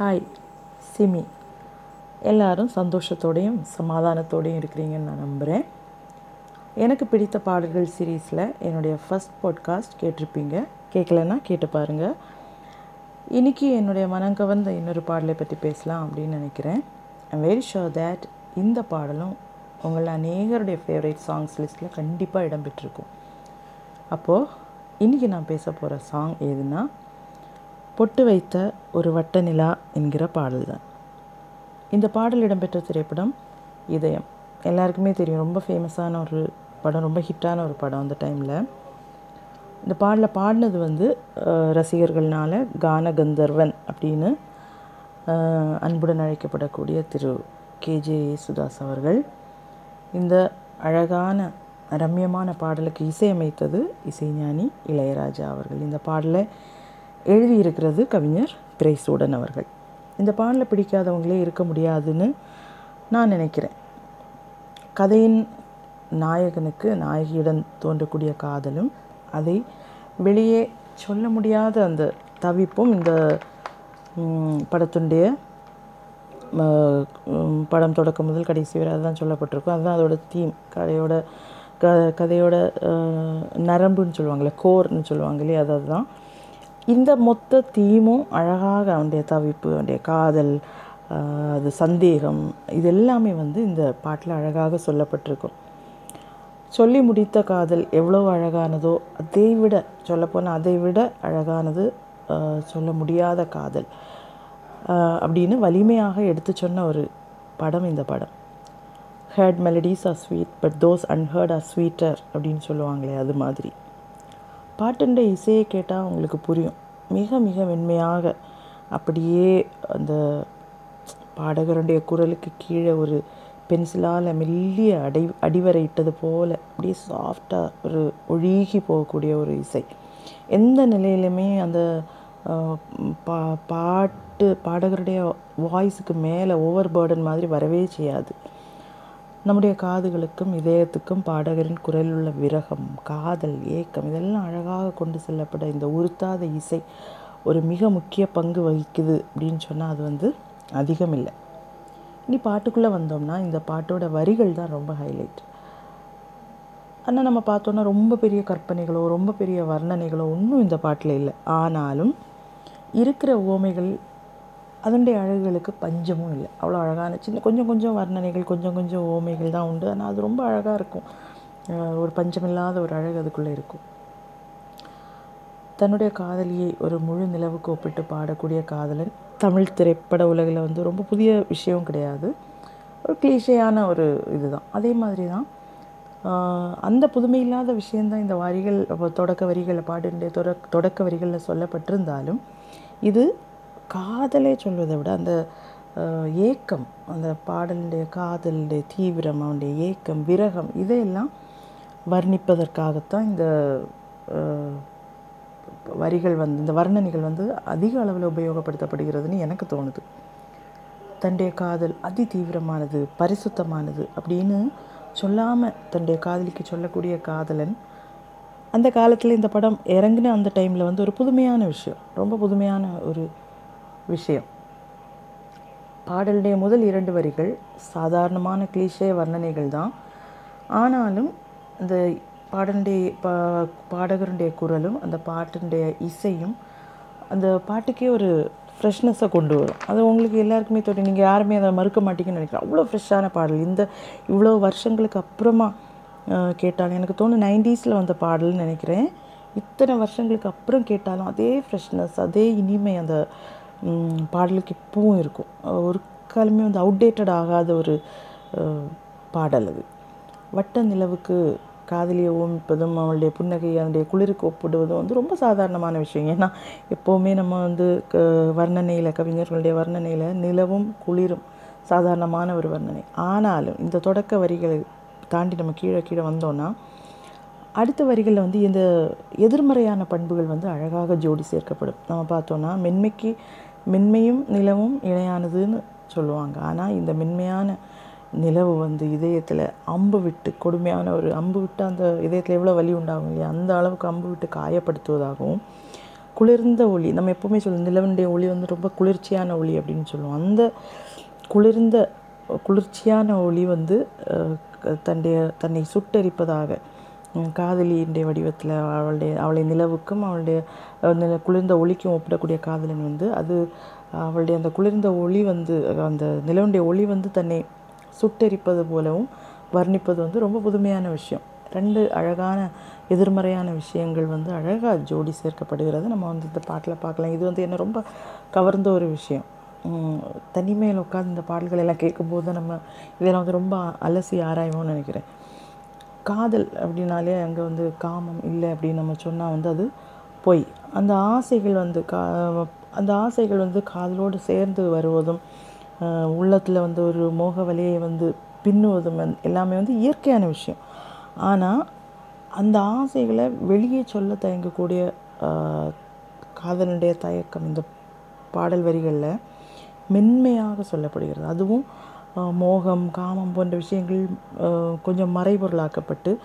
Hi 0.00 0.22
SIMI 0.96 1.24
எல்லாரும் 2.20 2.70
சந்தோஷத்தோடையும் 2.74 3.58
சமாதானத்தோடையும் 3.78 4.60
இருக்கிறீங்கன்னு 4.60 5.08
நான் 5.08 5.18
நம்புகிறேன் 5.18 5.64
எனக்கு 6.74 7.06
பிடித்த 7.06 7.38
பாடல்கள் 7.38 7.88
சீரீஸில் 7.98 8.52
என்னுடைய 8.58 8.96
ஃபஸ்ட் 9.10 9.34
பாட்காஸ்ட் 9.42 9.96
கேட்டிருப்பீங்க. 10.00 10.66
கேட்கலன்னா 10.92 11.38
கேட்டு 11.42 11.68
பாருங்கள் 11.68 12.14
இன்றைக்கி 13.30 13.60
என்னுடைய 13.60 14.08
மனங்கவர்ந்த 14.08 14.66
இன்னொரு 14.66 15.00
பாடலை 15.00 15.34
பற்றி 15.34 15.56
பேசலாம் 15.60 16.08
அப்படின்னு 16.08 16.36
நினைக்கிறேன். 16.38 16.84
ஐம் 17.30 17.44
வெரி 17.44 17.58
ஷோர் 17.58 17.90
தேட் 17.90 18.22
இந்த 18.56 18.82
பாடலும் 18.82 19.36
உங்கள் 19.82 20.06
அநேகருடைய 20.06 20.78
ஃபேவரட் 20.86 21.20
சாங்ஸ் 21.26 21.58
லிஸ்ட்டில் 21.58 21.94
கண்டிப்பாக 21.94 22.46
இடம்பெற்றிருக்கும். 22.46 23.10
அப்போது 24.10 24.46
இன்றைக்கி 24.98 25.26
நான் 25.26 25.46
பேச 25.46 25.70
போகிற 25.70 25.98
சாங் 25.98 26.34
எதுனா 26.40 26.86
பொட்டு 27.98 28.22
வைத்த 28.28 28.56
ஒரு 28.98 29.10
வட்ட 29.16 29.40
நிலா 29.46 29.70
என்கிற 29.98 30.24
பாடல் 30.36 30.68
தான் 30.70 30.84
இந்த 31.96 32.06
பாடல் 32.16 32.44
இடம்பெற்ற 32.46 32.78
திரைப்படம் 32.88 33.32
இதயம். 33.96 34.26
எல்லாருக்குமே 34.70 35.12
தெரியும் 35.20 35.42
ரொம்ப 35.44 35.58
ஃபேமஸான 35.66 36.20
ஒரு 36.24 36.40
படம் 36.82 37.04
ரொம்ப 37.06 37.20
ஹிட்டான 37.28 37.64
ஒரு 37.66 37.74
படம் 37.82 38.02
அந்த 38.04 38.16
டைமில் 38.22 38.54
இந்த 39.84 39.94
பாடலை 40.02 40.28
பாடினது 40.38 40.78
வந்து 40.86 41.06
ரசிகர்கள்னால் 41.76 41.76
ரசிகர்கள்னால 41.78 42.62
கான 42.84 43.12
கந்தர்வன் 43.18 43.72
அப்படின்னு 43.90 44.30
அன்புடன் 45.86 46.22
அழைக்கப்படக்கூடிய 46.24 46.98
திரு 47.12 47.32
கேஜே 47.84 48.16
யேசுதாஸ் 48.24 48.78
அவர்கள். 48.86 49.20
இந்த 50.18 50.34
அழகான 50.88 51.38
ரம்யமான 52.02 52.48
பாடலுக்கு 52.62 53.02
இசையமைத்தது 53.12 53.80
இசைஞானி 54.10 54.66
இளையராஜா 54.92 55.46
அவர்கள். 55.54 55.80
இந்த 55.86 55.98
பாடலை 56.08 56.42
எழுதியிருக்கிறது 57.24 58.02
கவிஞர் 58.14 58.52
பிரைசூடன் 58.80 59.36
அவர்கள். 59.38 59.66
இந்த 60.20 60.32
பாடலை 60.38 60.66
பிடிக்காதவங்களே 60.70 61.36
இருக்க 61.40 61.62
முடியாதுன்னு 61.64 62.28
நான் 63.14 63.32
நினைக்கிறேன். 63.34 63.76
கதையின் 64.98 65.40
நாயகனுக்கு 66.22 66.88
நாயகியுடன் 67.02 67.60
தோன்றக்கூடிய 67.82 68.30
காதலும் 68.44 68.90
அதை 69.38 69.56
வெளியே 70.26 70.62
சொல்ல 71.04 71.24
முடியாத 71.28 71.76
அந்த 71.88 72.04
தவிப்பும் 72.44 72.92
இந்த 72.96 73.12
படத்துடைய 74.72 75.24
படம் 77.72 77.96
தொடக்கம் 77.98 78.28
முதல் 78.28 78.48
கடைசி 78.48 78.74
வரை 78.78 78.92
அதுதான் 78.94 79.20
சொல்லப்பட்டிருக்கும். 79.20 79.74
அதுதான் 79.74 79.98
அதோட 79.98 80.16
தீம் 80.32 80.54
கதையோட 80.74 81.14
க 81.82 81.92
கதையோட 82.20 82.56
நரம்புன்னு 83.68 84.16
சொல்லுவாங்களே 84.16 84.52
கோர்னு 84.62 85.02
சொல்லுவாங்களே 85.10 85.54
அது 85.62 85.72
அதுதான். 85.76 86.06
இந்த 86.92 87.10
மொத்த 87.28 87.62
தீமும் 87.76 88.24
அழகாக 88.38 88.86
அவனுடைய 88.96 89.22
தவிப்பு 89.32 89.68
அவனுடைய 89.74 89.98
காதல் 90.10 90.54
அது 91.54 91.70
சந்தேகம் 91.80 92.42
இது 92.76 92.86
எல்லாமே 92.94 93.32
வந்து 93.40 93.58
இந்த 93.68 93.82
பாட்டில் 94.04 94.34
அழகாக 94.38 94.78
சொல்லப்பட்டிருக்கும். 94.86 95.54
சொல்லி 96.72 97.00
முடித்த 97.08 97.38
காதல் 97.50 97.84
எவ்வளோ 98.00 98.20
அழகானதோ 98.34 98.92
அதை 99.20 99.48
விட 99.62 99.74
சொல்லப்போனால் 100.08 100.58
அதை 100.58 100.74
விட 100.84 100.98
அழகானது 101.28 101.84
சொல்ல 102.72 102.90
முடியாத 103.00 103.40
காதல். 103.56 103.88
அப்படின்னு 105.24 105.56
வலிமையாக 105.66 106.22
எடுத்து 106.32 106.52
சொன்ன 106.62 106.84
ஒரு 106.90 107.02
படம் 107.62 107.88
இந்த 107.92 108.02
படம். 108.12 108.32
Heard 109.36 109.60
melodies 109.66 110.04
are 110.10 110.18
sweet 110.24 110.54
but 110.62 110.76
those 110.84 111.06
unheard 111.14 111.54
are 111.56 111.66
sweeter 111.72 112.18
அப்படின்னு 112.32 112.62
சொல்லுவாங்களே 112.68 113.16
அது 113.24 113.36
மாதிரி. 113.44 113.72
பாட்டுன்ற 114.80 115.20
இசையை 115.34 115.64
கேட்டால் 115.74 116.06
உங்களுக்கு 116.10 116.38
புரியும். 116.48 116.78
மிக 117.16 117.38
மிக 117.48 117.64
மென்மையாக 117.70 118.34
அப்படியே 118.96 119.50
அந்த 119.96 120.12
பாடகருடைய 121.38 121.98
குரலுக்கு 122.10 122.50
கீழே 122.62 122.92
ஒரு 123.02 123.16
பென்சிலால் 123.70 124.28
மெல்லிய 124.38 124.92
அடை 125.06 125.22
அடிவரையிட்டது 125.46 126.12
போல் 126.20 126.52
அப்படியே 126.68 126.94
சாஃப்டாக 127.08 127.68
ஒரு 127.86 128.02
ஒழுகி 128.32 128.78
போகக்கூடிய 128.88 129.32
ஒரு 129.42 129.52
இசை. 129.64 129.82
எந்த 130.58 130.86
நிலையிலுமே 130.94 131.48
அந்த 131.66 131.80
பா 133.28 133.38
பாட்டு 133.72 134.46
பாடகருடைய 134.64 135.20
வாய்ஸுக்கு 135.66 136.14
மேலே 136.26 136.54
ஓவர் 136.66 136.92
பேர்டன் 136.94 137.26
மாதிரி 137.28 137.46
வரவே 137.54 137.82
செய்யாது. 137.96 138.32
நம்முடைய 139.46 139.74
காதுகளுக்கும் 139.82 140.50
இதயத்துக்கும் 140.58 141.22
பாடகரின் 141.28 141.78
குரலில் 141.82 142.16
உள்ள 142.16 142.30
விரகம் 142.40 142.88
காதல் 143.10 143.54
ஏக்கம் 143.76 144.08
இதெல்லாம் 144.08 144.46
அழகாக 144.48 144.90
கொண்டு 144.98 145.18
செல்லப்பட 145.18 145.66
இந்த 145.74 145.86
உறுத்தாத 145.96 146.42
இசை 146.58 146.80
ஒரு 147.44 147.60
மிக 147.70 147.90
முக்கிய 147.90 148.24
பங்கு 148.36 148.60
வகிக்குது 148.66 149.16
அப்படின்னு 149.30 149.60
சொன்னால் 149.66 149.92
அது 149.92 150.02
வந்து 150.02 150.28
அதிகம் 150.80 151.14
இல்லை. 151.18 151.32
இனி 152.26 152.38
பாட்டுக்குள்ளே 152.48 152.90
வந்தோம்னா 152.96 153.36
இந்த 153.46 153.60
பாட்டோட 153.70 154.10
வரிகள் 154.18 154.58
தான் 154.58 154.74
ரொம்ப 154.76 154.92
ஹைலைட் 154.92 155.40
ஆனால் 157.06 157.26
நம்ம 157.28 157.42
பார்த்தோன்னா 157.46 157.84
ரொம்ப 157.92 158.16
பெரிய 158.16 158.42
கற்பனைகளோ 158.50 159.02
ரொம்ப 159.16 159.32
பெரிய 159.32 159.60
வர்ணனைகளோ 159.72 160.26
ஒன்றும் 160.34 160.64
இந்த 160.66 160.76
பாட்டில் 160.84 161.16
இல்லை. 161.20 161.34
ஆனாலும் 161.60 162.12
இருக்கிற 163.02 163.32
ஓமைகள் 163.52 163.90
அதனுடைய 164.86 165.14
அழகுகளுக்கு 165.22 165.72
பஞ்சமும் 165.84 166.32
இல்லை. 166.36 166.48
அவ்வளோ 166.60 166.78
அழகான 166.84 167.18
சின்ன 167.24 167.42
கொஞ்சம் 167.46 167.68
கொஞ்சம் 167.70 167.96
வர்ணனைகள் 168.00 168.50
கொஞ்சம் 168.50 168.76
கொஞ்சம் 168.78 169.06
ஓமைகள் 169.14 169.54
தான் 169.56 169.68
உண்டு. 169.70 169.86
ஆனால் 169.92 170.08
அது 170.12 170.26
ரொம்ப 170.26 170.40
அழகாக 170.48 170.76
இருக்கும். 170.80 171.06
ஒரு 172.02 172.10
பஞ்சமில்லாத 172.18 172.76
ஒரு 172.84 172.92
அழகு 172.98 173.18
அதுக்குள்ளே 173.22 173.52
இருக்கும். 173.56 173.82
தன்னுடைய 175.80 176.10
காதலியை 176.20 176.70
ஒரு 176.86 176.96
முழு 177.08 177.26
நிலவுக்கு 177.34 177.68
ஒப்பிட்டு 177.74 178.02
பாடக்கூடிய 178.12 178.60
காதலன். 178.72 179.12
தமிழ் 179.44 179.74
திரைப்பட 179.78 180.22
உலகில் 180.32 180.64
வந்து 180.66 180.80
ரொம்ப 180.88 181.02
புதிய 181.10 181.30
விஷயம் 181.52 181.86
கிடையாது. 181.90 182.28
ஒரு 183.04 183.14
கிளீஷையான 183.22 183.84
ஒரு 183.92 184.06
இதுதான். 184.36 184.66
அதே 184.78 184.92
மாதிரி 185.02 185.26
தான் 185.34 185.46
அந்த 186.88 187.04
புதுமை 187.14 187.38
இல்லாத 187.44 187.72
விஷயந்தான் 187.78 188.24
இந்த 188.24 188.34
வரிகள் 188.42 188.80
தொடக்க 189.18 189.42
வரிகளில் 189.50 189.86
பாடுடைய 189.90 190.30
தொடக்க 190.74 190.98
வரிகளில் 191.06 191.46
சொல்லப்பட்டிருந்தாலும் 191.46 192.40
இது 193.10 193.22
காதலே 193.90 194.52
சொல்வதை 194.58 194.96
விட 194.96 195.10
அந்த 195.12 195.34
ஏக்கம் 196.48 196.86
அந்த 197.08 197.28
பாடலுடைய 197.46 198.04
காதலுடைய 198.16 198.82
தீவிரம் 198.96 199.40
அவனுடைய 199.40 199.72
ஏக்கம் 199.88 200.24
விரகம் 200.24 200.70
இதையெல்லாம் 200.74 201.30
வர்ணிப்பதற்காகத்தான் 202.10 203.28
இந்த 203.30 203.44
வரிகள் 205.96 206.36
வந்து 206.36 206.58
இந்த 206.58 206.72
வர்ணனைகள் 206.72 207.20
வந்து 207.20 207.44
அதிக 207.64 208.00
அளவில் 208.00 208.30
உபயோகப்படுத்தப்படுகிறதுன்னு 208.30 209.38
எனக்கு 209.38 209.66
தோணுது. 209.66 210.02
தன்னுடைய 211.20 211.50
காதல் 211.52 211.94
அதி 212.00 212.24
தீவிரமானது 212.24 212.98
பரிசுத்தமானது 213.18 214.04
அப்படின்னு 214.16 214.58
சொல்லாமல் 215.12 215.76
தன்னுடைய 215.90 216.18
காதலிக்கு 216.20 216.64
சொல்லக்கூடிய 216.64 217.14
காதலன் 217.20 217.74
அந்த 218.74 218.88
காலத்தில் 218.90 219.36
இந்த 219.36 219.48
படம் 219.48 219.78
இறங்கின 219.84 220.30
அந்த 220.30 220.50
டைமில் 220.54 220.84
வந்து 220.84 221.02
ஒரு 221.02 221.12
புதுமையான 221.12 221.66
விஷயம் 221.66 222.00
ரொம்ப 222.14 222.36
புதுமையான 222.36 222.88
ஒரு 223.04 223.22
விஷயம். 224.14 224.46
பாடலுடைய 226.08 226.54
முதல் 226.64 226.84
இரண்டு 226.90 227.12
வரிகள் 227.16 227.50
சாதாரணமான 227.92 228.66
கிளீஷே 228.72 229.08
வர்ணனைகள் 229.20 229.68
தான். 229.76 229.92
ஆனாலும் 230.80 231.30
இந்த 231.82 231.96
பாடலுடைய 232.52 233.02
பா 233.24 233.32
பாடகருடைய 233.92 234.50
குரலும் 234.60 234.96
அந்த 235.04 235.16
பாட்டினுடைய 235.28 235.84
இசையும் 236.08 236.54
அந்த 237.34 237.46
பாட்டுக்கே 237.68 238.08
ஒரு 238.16 238.30
ஃப்ரெஷ்னஸை 238.78 239.26
கொண்டு 239.34 239.54
வரும். 239.60 239.80
அது 239.90 240.00
உங்களுக்கு 240.10 240.36
எல்லாருக்குமே 240.44 240.80
தெரியும் 240.86 241.08
நீங்கள் 241.10 241.26
யாருமே 241.28 241.56
அதை 241.60 241.70
மறுக்க 241.78 242.00
மாட்டீங்கன்னு 242.06 242.40
நினைக்கிறேன். 242.40 242.64
அவ்வளோ 242.64 242.84
ஃப்ரெஷ்ஷான 242.88 243.28
பாடல். 243.36 243.64
இந்த 243.68 243.82
இவ்வளோ 244.32 244.52
வருஷங்களுக்கு 244.66 245.18
அப்புறமா 245.24 245.68
கேட்டாலும் 246.62 246.98
எனக்கு 246.98 247.18
தோணும் 247.20 247.44
நைன்டீஸில் 247.46 247.98
வந்த 248.00 248.14
பாடல்னு 248.24 248.62
நினைக்கிறேன். 248.64 249.06
இத்தனை 249.60 249.94
வருஷங்களுக்கு 250.02 250.48
அப்புறம் 250.52 250.84
கேட்டாலும் 250.90 251.28
அதே 251.30 251.50
ஃப்ரெஷ்னஸ் 251.66 252.18
அதே 252.24 252.44
இனிமை 252.60 252.94
அந்த 253.02 253.14
பாடலுக்கு 254.30 254.74
எப்பவும் 254.76 255.18
இருக்கும். 255.18 255.50
ஒரு 255.88 255.98
காலமே 256.34 256.62
வந்து 256.62 256.82
அவுடேட்டட் 256.84 257.32
ஆகாத 257.40 257.70
ஒரு 257.74 257.94
பாடல் 259.30 259.68
அது. 259.72 259.82
வட்ட 260.50 260.82
நிலவுக்கு 260.82 261.36
காதலியை 261.90 262.30
ஓமிப்பதும் 262.32 262.96
அவளுடைய 263.02 263.30
புன்னகை 263.36 263.70
அதனுடைய 263.78 264.04
குளிருக்கு 264.06 264.44
ஒப்பிடுவதும் 264.46 265.00
வந்து 265.00 265.14
ரொம்ப 265.14 265.34
சாதாரணமான 265.34 265.98
விஷயம் 265.98 266.28
ஏன்னா 266.34 266.48
எப்போவுமே 266.94 267.32
நம்ம 267.34 267.60
வந்து 267.62 267.86
க 268.08 268.18
வர்ணனையில் 268.58 269.16
கவிஞர்களுடைய 269.18 269.72
வர்ணனையில் 269.74 270.26
நிலவும் 270.44 270.86
குளிரும் 271.06 271.44
சாதாரணமான 271.82 272.54
ஒரு 272.54 272.68
வர்ணனை. 272.68 273.02
ஆனாலும் 273.30 273.78
இந்த 273.78 273.98
தொடக்க 273.98 274.38
வரிகளை 274.38 274.78
தாண்டி 275.28 275.56
நம்ம 275.56 275.72
கீழே 275.72 276.02
கீழே 276.02 276.22
வந்தோன்னா 276.22 276.68
அடுத்த 277.72 278.04
வரிகளில் 278.04 278.44
வந்து 278.44 278.60
இந்த 278.60 278.80
எதிர்மறையான 279.38 280.04
பண்புகள் 280.04 280.52
வந்து 280.52 280.66
அழகாக 280.68 281.16
ஜோடி 281.16 281.44
சேர்க்கப்படும். 281.50 281.98
நம்ம 282.08 282.22
பார்த்தோன்னா 282.30 282.70
மென்மைக்கு 282.84 283.30
மென்மையும் 283.92 284.42
நிலவும் 284.48 284.96
இணையானதுன்னு 285.10 285.78
சொல்லுவாங்க. 286.06 286.56
ஆனால் 286.60 286.94
இந்த 287.00 287.12
மென்மையான 287.12 287.76
நிலவு 288.44 288.72
வந்து 288.78 289.04
இதயத்தில் 289.16 289.64
அம்பு 289.84 290.18
விட்டு 290.20 290.50
கொடுமையான 290.58 291.12
ஒரு 291.14 291.28
அம்பு 291.34 291.58
விட்டு 291.60 291.82
அந்த 291.84 292.04
இதயத்தில் 292.26 292.56
எவ்வளோ 292.56 292.74
வலி 292.78 292.92
உண்டாகும் 292.92 293.28
இல்லையா? 293.30 293.48
அந்த 293.48 293.70
அளவுக்கு 293.76 294.08
அம்பு 294.08 294.28
விட்டு 294.28 294.48
காயப்படுத்துவதாகவும் 294.58 295.60
குளிர்ந்த 296.38 296.82
ஒளி 296.94 297.08
நம்ம 297.12 297.32
எப்போவுமே 297.36 297.58
சொல்லுவோம் 297.62 297.88
நிலவனுடைய 297.90 298.26
ஒளி 298.34 298.46
வந்து 298.46 298.66
ரொம்ப 298.66 298.88
குளிர்ச்சியான 298.98 299.56
ஒளி 299.58 299.72
அப்படின்னு 299.78 300.06
சொல்லுவோம். 300.12 300.36
அந்த 300.42 300.62
குளிர்ந்த 301.48 301.96
குளிர்ச்சியான 302.66 303.36
ஒளி 303.46 303.64
வந்து 303.64 303.96
தன்னுடைய 305.06 305.36
தன்னை 305.58 305.82
சுட்டெரிப்பதாக 305.94 306.78
காதலியினுடைய 307.34 308.24
வடிவத்தில் 308.24 308.70
அவளுடைய 308.70 309.40
அவளை 309.40 309.62
நிலவுக்கும் 309.62 310.22
அவளுடைய 310.28 310.62
நில 311.20 311.36
குளிர்ந்த 311.36 311.74
ஒளிக்கும் 311.78 312.14
ஒப்பிடக்கூடிய 312.16 312.60
காதலன் 312.60 313.04
வந்து 313.08 313.34
அது 313.34 313.56
அவளுடைய 314.12 314.54
அந்த 314.60 314.70
குளிர்ந்த 314.78 315.14
ஒளி 315.14 315.42
வந்து 315.44 315.74
அந்த 316.04 316.24
நிலவுடைய 316.46 316.84
ஒளி 316.84 317.04
வந்து 317.04 317.30
தன்னை 317.30 317.64
சுட்டெரிப்பது 318.20 318.82
போலவும் 318.90 319.28
வர்ணிப்பது 319.72 320.16
வந்து 320.16 320.38
ரொம்ப 320.38 320.58
புதுமையான 320.58 321.08
விஷயம். 321.08 321.44
ரெண்டு 321.72 322.12
அழகான 322.12 322.60
எதிர்மறையான 323.08 323.70
விஷயங்கள் 323.70 324.26
வந்து 324.26 324.52
அழகாக 324.52 324.96
ஜோடி 324.96 325.32
சேர்க்கப்படுகிறது. 325.42 326.06
நம்ம 326.12 326.26
வந்து 326.26 326.46
இந்த 326.46 326.60
பாட்டில் 326.66 327.02
பார்க்கலாம். 327.04 327.32
இது 327.32 327.44
வந்து 327.44 327.62
என்ன 327.62 327.76
ரொம்ப 327.76 328.02
கவர்ந்த 328.50 328.90
ஒரு 328.90 329.06
விஷயம். 329.06 329.44
தனிமையில் 330.52 331.00
உட்காந்து 331.00 331.32
இந்த 331.34 331.40
பாடல்கள் 331.40 331.78
எல்லாம் 331.78 331.96
கேட்கும்போது 331.96 332.52
நம்ம 332.52 332.78
இதெல்லாம் 333.18 333.42
வந்து 333.44 333.58
ரொம்ப 333.58 333.76
அலசி 334.08 334.38
ஆராய்வோம்னு 334.50 334.92
நினைக்கிறேன். 334.94 335.28
காதல் 336.28 336.66
அப்படின்னாலே 336.82 337.34
அங்கே 337.44 337.62
வந்து 337.68 337.84
காமம் 338.04 338.40
இல்லை 338.50 338.68
அப்படின்னு 338.72 339.00
நம்ம 339.00 339.14
சொன்னால் 339.24 339.52
வந்து 339.54 339.68
அது 339.74 339.84
பொய். 340.44 340.64
அந்த 340.98 341.12
ஆசைகள் 341.34 341.76
வந்து 341.84 342.00
கா 342.12 342.20
அந்த 342.98 343.10
ஆசைகள் 343.24 343.64
வந்து 343.64 343.80
காதலோடு 343.92 344.38
சேர்ந்து 344.48 344.82
வருவதும் 344.94 345.40
உள்ளத்தில் 346.40 346.84
வந்து 346.86 347.00
ஒரு 347.08 347.24
மோக 347.40 347.64
வலையை 347.68 347.96
வந்து 348.06 348.26
பின்னுவதும் 348.64 349.18
வந்து 349.22 349.38
எல்லாமே 349.48 349.74
வந்து 349.80 349.94
இயற்கையான 350.02 350.44
விஷயம். 350.54 350.80
ஆனால் 351.50 351.82
அந்த 352.60 352.76
ஆசைகளை 352.98 353.46
வெளியே 353.70 354.02
சொல்ல 354.14 354.36
தயங்கக்கூடிய 354.44 355.02
காதலனுடைய 356.60 357.12
தயக்கம் 357.24 357.66
இந்த 357.70 357.82
பாடல் 358.54 358.86
வரிகளில் 358.88 359.40
மென்மையாக 360.14 360.84
சொல்லப்படுகிறது. 360.92 361.46
அதுவும் 361.54 361.84
மோகம் 362.34 363.10
காமம் 363.10 363.52
போன்ற 363.52 363.76
விஷயங்கள் 363.76 364.26
கொஞ்சம் 365.02 365.36
மறைபொருளாக்கப்பட்டு 365.36 366.36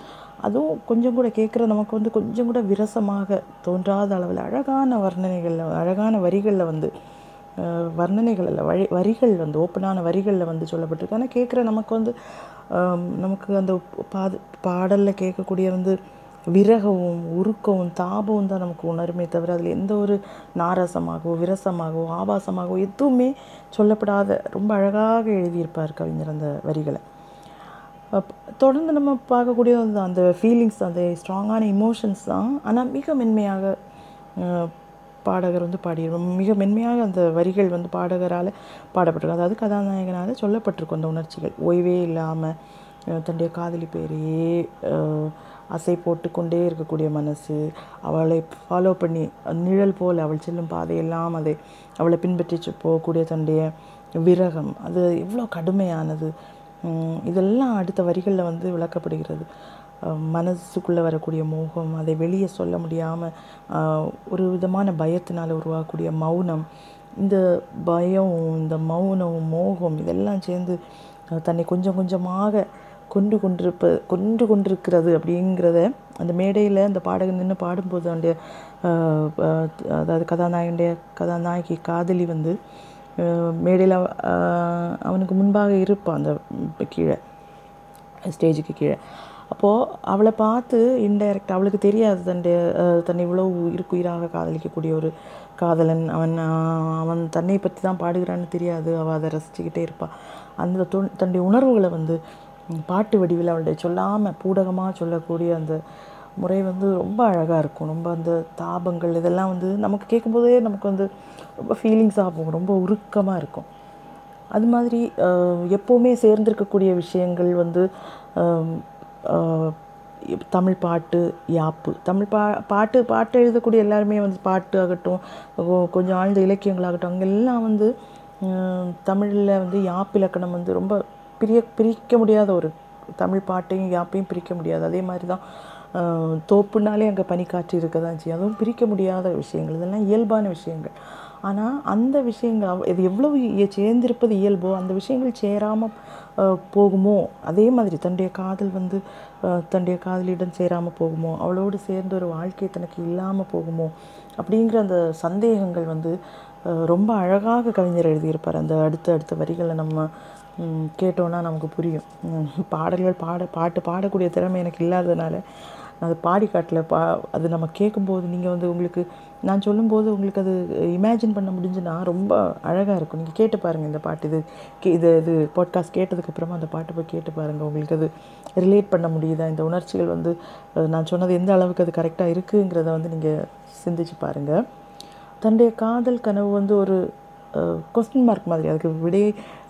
அதுவும் 0.41 0.79
கொஞ்சம் 0.85 1.13
கூட 1.13 1.27
கேட்குற 1.27 1.65
நமக்கு 1.65 1.95
வந்து 1.95 2.11
கொஞ்சம் 2.11 2.45
கூட 2.45 2.61
விரசமாக 2.61 3.41
தோன்றாத 3.61 4.15
அளவில் 4.15 4.37
அழகான 4.37 4.97
வர்ணனைகளில் 4.97 5.75
அழகான 5.81 6.19
வரிகளில் 6.19 6.65
வந்து 6.65 6.89
வர்ணனைகள் 7.97 8.47
அல்ல 8.47 8.61
வழி 8.61 8.85
வரிகள் 8.91 9.35
வந்து 9.35 9.59
ஓப்பனான 9.59 10.01
வரிகளில் 10.01 10.49
வந்து 10.51 10.65
சொல்லப்பட்டிருக்கு. 10.71 11.13
ஆனால் 11.13 11.33
கேட்குற 11.35 11.63
நமக்கு 11.63 11.93
வந்து 11.95 12.11
நமக்கு 13.17 13.55
அந்த 13.55 13.73
பாது 14.09 14.39
பாடலில் 14.61 15.19
கேட்கக்கூடிய 15.21 15.69
வந்து 15.69 15.99
விரகவும் 16.53 17.21
உருக்கவும் 17.39 17.91
தாபமும் 17.99 18.49
தான் 18.51 18.63
நமக்கு 18.63 18.85
உணருமே 18.91 19.25
தவிர 19.35 19.53
அதில் 19.55 19.75
எந்த 19.77 19.91
ஒரு 20.03 20.15
நாரசமாகவோ 20.61 21.33
விரசமாகவோ 21.41 22.05
ஆபாசமாகவோ 22.19 22.77
எதுவுமே 22.87 23.29
சொல்லப்படாத 23.77 24.37
ரொம்ப 24.55 24.69
அழகாக 24.77 25.25
எழுதியிருப்பார் 25.39 25.97
கவிஞர் 25.99 26.33
அந்த 26.35 26.49
வரிகளை. 26.67 27.01
அப் 28.17 28.31
தொடர்ந்து 28.61 28.91
நம்ம 28.97 29.11
பார்க்கக்கூடிய 29.31 29.75
அந்த 29.85 29.99
அந்த 30.07 30.21
ஃபீலிங்ஸ் 30.39 30.81
அந்த 30.87 31.01
ஸ்ட்ராங்கான 31.19 31.63
இமோஷன்ஸ் 31.75 32.23
தான். 32.31 32.51
ஆனால் 32.69 32.91
மிக 32.97 33.15
மென்மையாக 33.21 33.73
பாடகர் 35.27 35.65
வந்து 35.65 35.79
பாடியிருப்பார் 35.85 36.37
மிக 36.41 36.53
மென்மையாக 36.61 36.99
அந்த 37.07 37.21
வரிகள் 37.37 37.69
வந்து 37.75 37.89
பாடகரால் 37.97 38.49
பாடப்பட்டிருக்கும் 38.95 39.39
அதாவது 39.39 39.55
கதாநாயகனால் 39.61 40.39
சொல்லப்பட்டிருக்கும் 40.43 40.99
அந்த 40.99 41.09
உணர்ச்சிகள். 41.13 41.53
ஓய்வே 41.69 41.95
இல்லாமல் 42.07 42.57
தன்னுடைய 43.25 43.49
காதலி 43.57 43.87
பேரையே 43.95 44.51
அசை 45.69 45.95
போட்டுக்கொண்டே 46.05 46.59
இருக்கக்கூடிய 46.69 47.09
மனசு 47.09 47.55
அவளை 48.01 48.39
ஃபாலோ 48.69 48.91
பண்ணி 48.91 49.23
நிழல் 49.65 49.97
போல் 49.97 50.23
அவள் 50.25 50.43
செல்லும் 50.45 50.71
பாதையெல்லாம் 50.73 51.33
அதை 51.33 51.53
அவளை 51.97 52.17
பின்பற்றி 52.17 52.57
போகக்கூடிய 52.83 53.23
தன்னுடைய 53.23 53.71
விரகம். 54.27 54.75
அது 54.83 55.01
எவ்வளோ 55.23 55.45
கடுமையானது. 55.55 56.27
இதெல்லாம் 57.23 57.75
அடுத்த 57.75 58.01
வரிகளில் 58.03 58.49
வந்து 58.49 58.77
விளக்கப்படுகிறது. 58.77 59.45
மனசுக்குள்ளே 60.35 61.01
வரக்கூடிய 61.01 61.43
மோகம் 61.43 61.93
அதை 61.95 62.15
வெளியே 62.15 62.47
சொல்ல 62.47 62.77
முடியாமல் 62.77 63.35
ஒரு 64.29 64.49
விதமான 64.49 64.91
பயத்தினால் 64.91 65.57
உருவாகக்கூடிய 65.59 66.11
மௌனம் 66.23 66.63
இந்த 67.17 67.37
பயம் 67.85 68.33
இந்த 68.61 68.77
மௌனம் 68.77 69.49
மோகம் 69.49 69.97
இதெல்லாம் 69.97 70.41
சேர்ந்து 70.41 70.79
தன்னை 71.43 71.63
கொஞ்சம் 71.65 71.95
கொஞ்சமாக 71.95 72.65
கொண்டு 73.15 73.35
கொண்டிருப்ப 73.43 73.91
கொண்டு 74.13 74.43
கொண்டிருக்கிறது 74.51 75.11
அப்படிங்கிறத 75.17 75.79
அந்த 76.21 76.31
மேடையில் 76.39 76.87
அந்த 76.87 76.99
பாடகன் 77.07 77.39
நின்று 77.41 77.57
பாடும்போது 77.65 78.07
அவனுடைய 78.11 78.33
அதாவது 79.99 80.25
கதாநாயகனுடைய 80.31 80.91
கதாநாயகி 81.19 81.77
காதலி 81.89 82.25
வந்து 82.33 82.53
மேடையில் 83.65 83.95
அவனுக்கு 85.09 85.33
முன்பாக 85.39 85.73
இருப்பான் 85.85 86.19
அந்த 86.19 86.31
கீழே 86.95 87.17
ஸ்டேஜுக்கு 88.35 88.73
கீழே. 88.79 88.97
அப்போது 89.53 89.89
அவளை 90.13 90.31
பார்த்து 90.43 90.77
இன்டைரக்ட் 91.07 91.53
அவளுக்கு 91.55 91.79
தெரியாது 91.85 92.21
தன்னுடைய 92.29 92.55
தன்னை 93.07 93.23
இவ்வளோ 93.27 93.43
இருக்குயிராக 93.75 94.29
காதலிக்கக்கூடிய 94.35 94.91
ஒரு 94.99 95.09
காதலன். 95.61 96.03
அவன் 96.15 96.33
அவன் 97.03 97.21
தன்னை 97.35 97.57
பற்றி 97.65 97.81
தான் 97.87 98.01
பாடுகிறான்னு 98.03 98.47
தெரியாது. 98.55 98.89
அவள் 99.01 99.17
அதை 99.17 99.29
ரசிச்சுக்கிட்டே 99.35 99.83
இருப்பாள் 99.87 100.15
அந்த 100.63 100.87
தொன் 100.93 101.13
தன்னுடைய 101.19 101.43
உணர்வுகளை 101.49 101.91
வந்து 101.97 102.15
பாட்டு 102.89 103.15
வடிவில் 103.21 103.51
அவளுடைய 103.53 103.77
சொல்லாமல் 103.83 104.37
பூடகமாக 104.41 104.91
சொல்லக்கூடிய 105.01 105.49
அந்த 105.59 105.73
முறை 106.41 106.57
வந்து 106.69 106.87
ரொம்ப 107.01 107.19
அழகாக 107.31 107.59
இருக்கும். 107.63 107.91
ரொம்ப 107.93 108.07
அந்த 108.17 108.31
தாபங்கள் 108.61 109.13
இதெல்லாம் 109.19 109.51
வந்து 109.53 109.69
நமக்கு 109.85 110.05
கேட்கும்போதே 110.13 110.57
நமக்கு 110.67 110.87
வந்து 110.91 111.05
ரொம்ப 111.59 111.73
ஃபீலிங்ஸாக 111.81 112.29
போகும். 112.37 112.55
ரொம்ப 112.57 112.71
உருக்கமாக 112.85 113.41
இருக்கும். 113.41 113.67
அது 114.55 114.67
மாதிரி 114.73 114.99
எப்போவுமே 115.77 116.11
சேர்ந்திருக்கக்கூடிய 116.23 116.91
விஷயங்கள் 117.01 117.51
வந்து 117.61 117.83
தமிழ் 120.55 120.77
பாட்டு 120.85 121.19
யாப்பு. 121.55 121.91
தமிழ் 122.07 122.29
பா 122.33 122.43
பாட்டு 122.71 122.97
பாட்டு 123.11 123.41
எழுதக்கூடிய 123.41 123.85
எல்லாருமே 123.85 124.17
வந்து 124.25 124.39
பாட்டு 124.47 124.77
ஆகட்டும் 124.83 125.19
கொஞ்சம் 125.95 126.17
ஆழ்ந்த 126.19 126.39
இலக்கியங்களாகட்டும் 126.47 127.11
அங்கே 127.13 127.27
எல்லாம் 127.31 127.65
வந்து 127.67 127.87
தமிழில் 129.09 129.59
வந்து 129.63 129.79
யாப்பு 129.91 130.17
இலக்கணம் 130.19 130.55
வந்து 130.57 130.71
ரொம்ப 130.79 130.95
பிரிய 131.37 131.63
பிரிக்க 131.75 132.17
முடியாத 132.17 132.53
ஒரு 132.53 132.71
தமிழ் 133.15 133.39
பாட்டையும் 133.39 133.91
யாப்பையும் 133.91 134.27
பிரிக்க 134.27 134.55
முடியாது. 134.55 134.83
அதே 134.83 135.01
மாதிரி 135.01 135.25
தான் 135.25 135.39
தோப்புனாலே 136.51 137.07
அங்கே 137.07 137.21
பனிக்காற்று 137.21 137.73
இருக்க 137.73 137.99
தான் 137.99 138.17
செய்யும். 138.17 138.39
அதுவும் 138.39 138.55
பிரிக்க 138.57 138.85
முடியாத 138.85 139.29
விஷயங்கள். 139.29 139.75
இதெல்லாம் 139.75 140.05
இயல்பான 140.05 140.47
விஷயங்கள். 140.47 140.91
ஆனால் 141.41 141.81
அந்த 141.83 142.21
விஷயங்கள் 142.21 142.69
அவ்- 142.69 142.87
இது 142.87 143.03
எவ்வளவு 143.03 143.37
சேர்ந்திருப்பது 143.75 144.31
இயல்போ 144.31 144.75
அந்த 144.75 144.93
விஷயங்கள் 144.93 145.33
சேராமல் 145.33 145.89
போகுமோ? 146.75 147.25
அதே 147.43 147.69
மாதிரி 147.69 147.97
தன்னுடைய 147.97 148.31
காதல் 148.31 148.69
வந்து 148.69 149.01
தன்னுடைய 149.41 149.99
காதலியிடம் 149.99 150.51
சேராமல் 150.51 150.91
போகுமோ? 150.99 151.37
அவளோடு 151.37 151.77
சேர்ந்து 151.77 152.15
ஒரு 152.15 152.27
வாழ்க்கை 152.27 152.69
தனக்கு 152.69 153.03
இல்லாமல் 153.03 153.45
போகுமோ? 153.53 153.89
அப்படிங்கிற 154.37 154.75
அந்த 154.75 155.11
சந்தேகங்கள் 155.11 155.83
வந்து 155.83 156.19
ரொம்ப 156.63 157.13
அழகாக 157.13 157.71
கவிஞர் 157.71 158.05
எழுதியிருப்பார். 158.05 158.55
அந்த 158.55 158.81
அடுத்த 158.81 159.13
அடுத்த 159.13 159.35
வரிகளை 159.35 159.75
நம்ம 159.75 160.07
கேட்டோன்னா 161.01 161.39
நமக்கு 161.47 161.67
புரியும். 161.75 162.05
பாடல்கள் 162.73 163.21
பாட 163.23 163.45
பாட்டு 163.55 163.79
பாடக்கூடிய 163.87 164.27
திறமை 164.35 164.59
எனக்கு 164.63 164.83
இல்லாததுனால 164.85 165.35
நான் 165.97 166.07
அது 166.09 166.15
பாடி 166.25 166.47
காட்டல. 166.53 166.79
பா 166.91 166.99
அது 167.35 167.45
நம்ம 167.53 167.65
கேட்கும்போது 167.79 168.25
நீங்கள் 168.31 168.53
வந்து 168.53 168.67
உங்களுக்கு 168.71 169.01
நான் 169.47 169.63
சொல்லும்போது 169.65 170.07
உங்களுக்கு 170.13 170.41
அது 170.43 170.53
இமேஜின் 170.97 171.35
பண்ண 171.37 171.49
முடிஞ்சுன்னா 171.57 171.93
ரொம்ப 172.09 172.31
அழகாக 172.69 172.97
இருக்கும். 172.99 173.19
நீங்கள் 173.21 173.37
கேட்டு 173.39 173.57
பாருங்கள் 173.65 173.89
இந்த 173.91 174.01
பாட்டு. 174.07 174.29
இது 174.29 174.39
கே 174.83 174.91
இது 174.97 175.09
இது 175.21 175.33
பாட்காஸ்ட் 175.57 175.95
கேட்டதுக்கப்புறமா 175.97 176.57
அந்த 176.59 176.69
பாட்டை 176.75 176.93
போய் 176.97 177.11
கேட்டு 177.13 177.33
பாருங்கள் 177.39 177.67
உங்களுக்கு 177.69 177.97
அது 177.99 178.07
ரிலேட் 178.65 178.91
பண்ண 178.93 179.07
முடியுதா? 179.15 179.47
இந்த 179.53 179.63
உணர்ச்சிகள் 179.69 180.13
வந்து 180.15 180.33
நான் 180.93 181.09
சொன்னது 181.11 181.37
எந்த 181.39 181.53
அளவுக்கு 181.57 181.85
அது 181.85 181.93
கரெக்டாக 181.99 182.33
இருக்குங்கிறத 182.35 182.89
வந்து 182.97 183.13
நீங்கள் 183.15 183.45
சிந்திச்சு 183.83 184.17
பாருங்கள் 184.25 184.65
தன்னுடைய 185.43 185.71
காதல் 185.83 186.25
கனவு 186.27 186.51
வந்து 186.59 186.75
ஒரு 186.83 186.97
கொஸ்டின் 187.95 188.27
மார்க் 188.27 188.51
மாதிரி. 188.51 188.67
அதுக்கு 188.71 188.89
விடை 189.03 189.21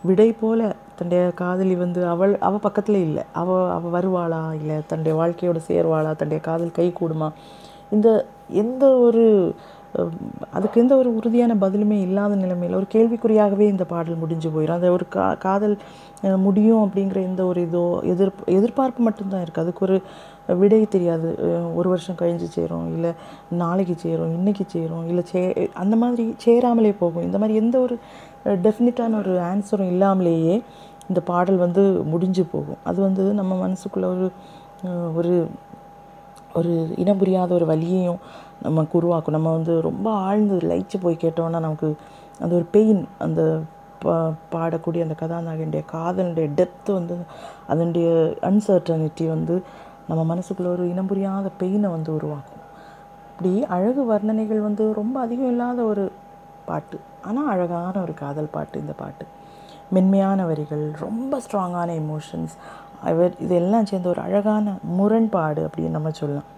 விடை 0.07 0.29
போல 0.41 0.61
தன்னுடைய 0.97 1.21
காதலி 1.41 1.75
வந்து 1.83 2.01
அவள் 2.13 2.33
அவள் 2.47 2.65
பக்கத்தில் 2.65 2.99
இல்லை. 3.07 3.23
அவள் 3.41 3.71
அவள் 3.77 3.95
வருவாளா 3.97 4.41
இல்லை? 4.59 4.77
தன்னுடைய 4.89 5.13
வாழ்க்கையோட 5.21 5.59
சேர்வாளா? 5.69 6.11
தன்னுடைய 6.19 6.41
காதல் 6.49 6.77
கை 6.79 6.87
கூடுமா? 6.99 7.29
இந்த 7.95 8.09
எந்த 8.63 8.85
ஒரு 9.07 9.25
அதுக்கு 10.57 10.77
எந்த 10.81 10.93
ஒரு 11.01 11.09
உறுதியான 11.17 11.53
பதிலுமே 11.61 11.97
இல்லாத 12.05 12.33
நிலைமையில் 12.41 12.77
ஒரு 12.79 12.87
கேள்விக்குறியாகவே 12.93 13.65
இந்த 13.73 13.83
பாடல் 13.91 14.19
முடிஞ்சு 14.23 14.49
போயிடும் 14.55 14.77
அந்த 14.77 14.89
ஒரு 14.95 15.05
கா 15.15 15.25
காதல் 15.45 15.75
முடியும் 16.45 16.81
அப்படிங்கிற 16.85 17.19
எந்த 17.29 17.41
ஒரு 17.51 17.59
இதோ 17.67 17.83
எதிர்ப்பு 18.13 18.51
எதிர்பார்ப்பு 18.57 19.01
மட்டும்தான் 19.07 19.43
இருக்குது 19.45 19.63
அதுக்கு 19.63 19.85
ஒரு 19.87 19.97
விடை 20.61 20.81
தெரியாது. 20.95 21.29
ஒரு 21.79 21.87
வருஷம் 21.93 22.19
கழிஞ்சு 22.21 22.49
சேரும் 22.57 22.89
இல்லை 22.95 23.11
நாளைக்கு 23.61 23.95
சேரும் 24.05 24.33
இன்றைக்கி 24.37 24.65
சேரும் 24.75 25.07
இல்லை 25.11 25.23
சே 25.31 25.41
அந்த 25.83 25.95
மாதிரி 26.03 26.25
சேராமலே 26.45 26.93
போகும். 27.03 27.25
இந்த 27.29 27.39
மாதிரி 27.43 27.61
எந்த 27.63 27.77
ஒரு 27.85 27.97
டெஃபினட்டான 28.45 29.17
ஒரு 29.17 29.33
ஆன்சரும் 29.39 29.91
இல்லாமலேயே 29.93 30.63
இந்த 31.07 31.21
பாடல் 31.21 31.57
வந்து 31.57 31.83
முடிஞ்சு 32.03 32.43
போகும். 32.45 32.81
அது 32.83 33.01
வந்து 33.01 33.23
நம்ம 33.33 33.67
மனசுக்குள்ள 33.67 34.05
ஒரு 34.05 34.31
ஒரு 35.15 35.47
ஒரு 36.53 36.95
இனம் 36.95 37.17
புரியாத 37.17 37.53
ஒரு 37.53 37.65
வழியையும் 37.65 38.19
நமக்கு 38.61 38.97
உருவாக்கும். 38.97 39.33
நம்ம 39.33 39.51
வந்து 39.53 39.81
ரொம்ப 39.81 40.11
ஆழ்ந்து 40.11 40.55
லயிச்சு 40.57 40.97
போய் 41.01 41.23
கேட்டோம்னா 41.23 41.59
நமக்கு 41.59 41.95
அந்த 42.39 42.55
ஒரு 42.55 42.65
பெயின் 42.71 43.07
அந்த 43.17 43.61
பா 44.03 44.33
பாடக்கூடிய 44.53 45.01
அந்த 45.01 45.15
கதாநாயகனுடைய 45.19 45.83
காதலுடைய 45.91 46.47
டெப்த்து 46.59 46.91
வந்து 46.91 47.15
அதனுடைய 47.67 48.07
அன்சர்டனிட்டி 48.41 49.27
வந்து 49.27 49.63
நம்ம 50.07 50.35
மனசுக்குள்ளே 50.35 50.65
ஒரு 50.65 50.89
இனம் 50.89 51.07
புரியாத 51.07 51.49
பெயினை 51.59 51.89
வந்து 51.89 52.13
உருவாக்கும். 52.13 52.61
இப்படி 53.29 53.65
அழகு 53.65 54.13
வர்ணனைகள் 54.13 54.61
வந்து 54.61 54.93
ரொம்ப 54.93 55.19
அதிகம் 55.19 55.47
இல்லாத 55.47 55.83
ஒரு 55.83 56.11
பாட்டு. 56.65 56.99
ஆனால் 57.29 57.49
அழகான 57.53 57.95
ஒரு 58.05 58.13
காதல் 58.23 58.53
பாட்டு 58.55 58.81
இந்த 58.83 58.93
பாட்டு. 59.01 59.25
மென்மையான 59.95 60.45
வரிகள் 60.49 60.85
ரொம்ப 61.05 61.39
ஸ்ட்ராங்கான 61.45 61.89
எமோஷன்ஸ் 62.03 62.55
அவர் 63.09 63.33
இதெல்லாம் 63.45 63.87
சேர்ந்து 63.89 64.09
ஒரு 64.13 64.21
அழகான 64.27 64.73
முரண்பாடு 64.97 65.61
அப்படின்னு 65.67 65.97
நம்ம 65.97 66.11
சொல்லலாம். 66.19 66.49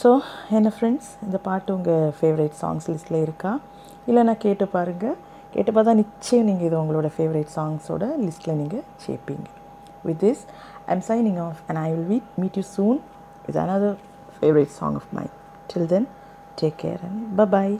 ஸோ 0.00 0.10
என்ன 0.58 0.72
ஃப்ரெண்ட்ஸ் 0.74 1.08
இந்த 1.26 1.38
பாட்டு 1.46 1.70
உங்கள் 1.76 2.12
ஃபேவரட் 2.18 2.56
சாங்ஸ் 2.62 2.88
லிஸ்ட்டில் 2.92 3.22
இருக்கா? 3.26 3.52
இல்லைனா 4.10 4.34
கேட்டு 4.44 4.66
பாருங்கள் 4.74 5.16
கேட்டு 5.54 5.70
பார்த்தா 5.76 5.92
நிச்சயம் 6.02 6.48
நீங்கள் 6.48 6.66
இது 6.68 6.76
உங்களோட 6.82 7.08
ஃபேவரட் 7.16 7.50
சாங்ஸோட 7.56 8.04
லிஸ்ட்டில் 8.24 8.58
நீங்கள் 8.62 8.84
சேர்ப்பீங்க. 9.04 9.46
With 10.08 10.20
this 10.24 10.42
I'm 10.92 11.04
signing 11.10 11.40
off 11.46 11.60
and 11.68 11.80
I 11.84 11.88
will 11.92 12.08
meet 12.12 12.28
meet 12.42 12.58
you 12.60 12.64
soon 12.76 12.98
with 13.46 13.58
another 13.64 13.98
favourite 14.38 14.74
song 14.80 14.96
of 15.00 15.08
my 15.18 15.26
till 15.70 15.88
then 15.94 16.08
take 16.60 16.78
care 16.84 17.02
and 17.08 17.22
ப 17.40 17.46
பாய் 17.56 17.74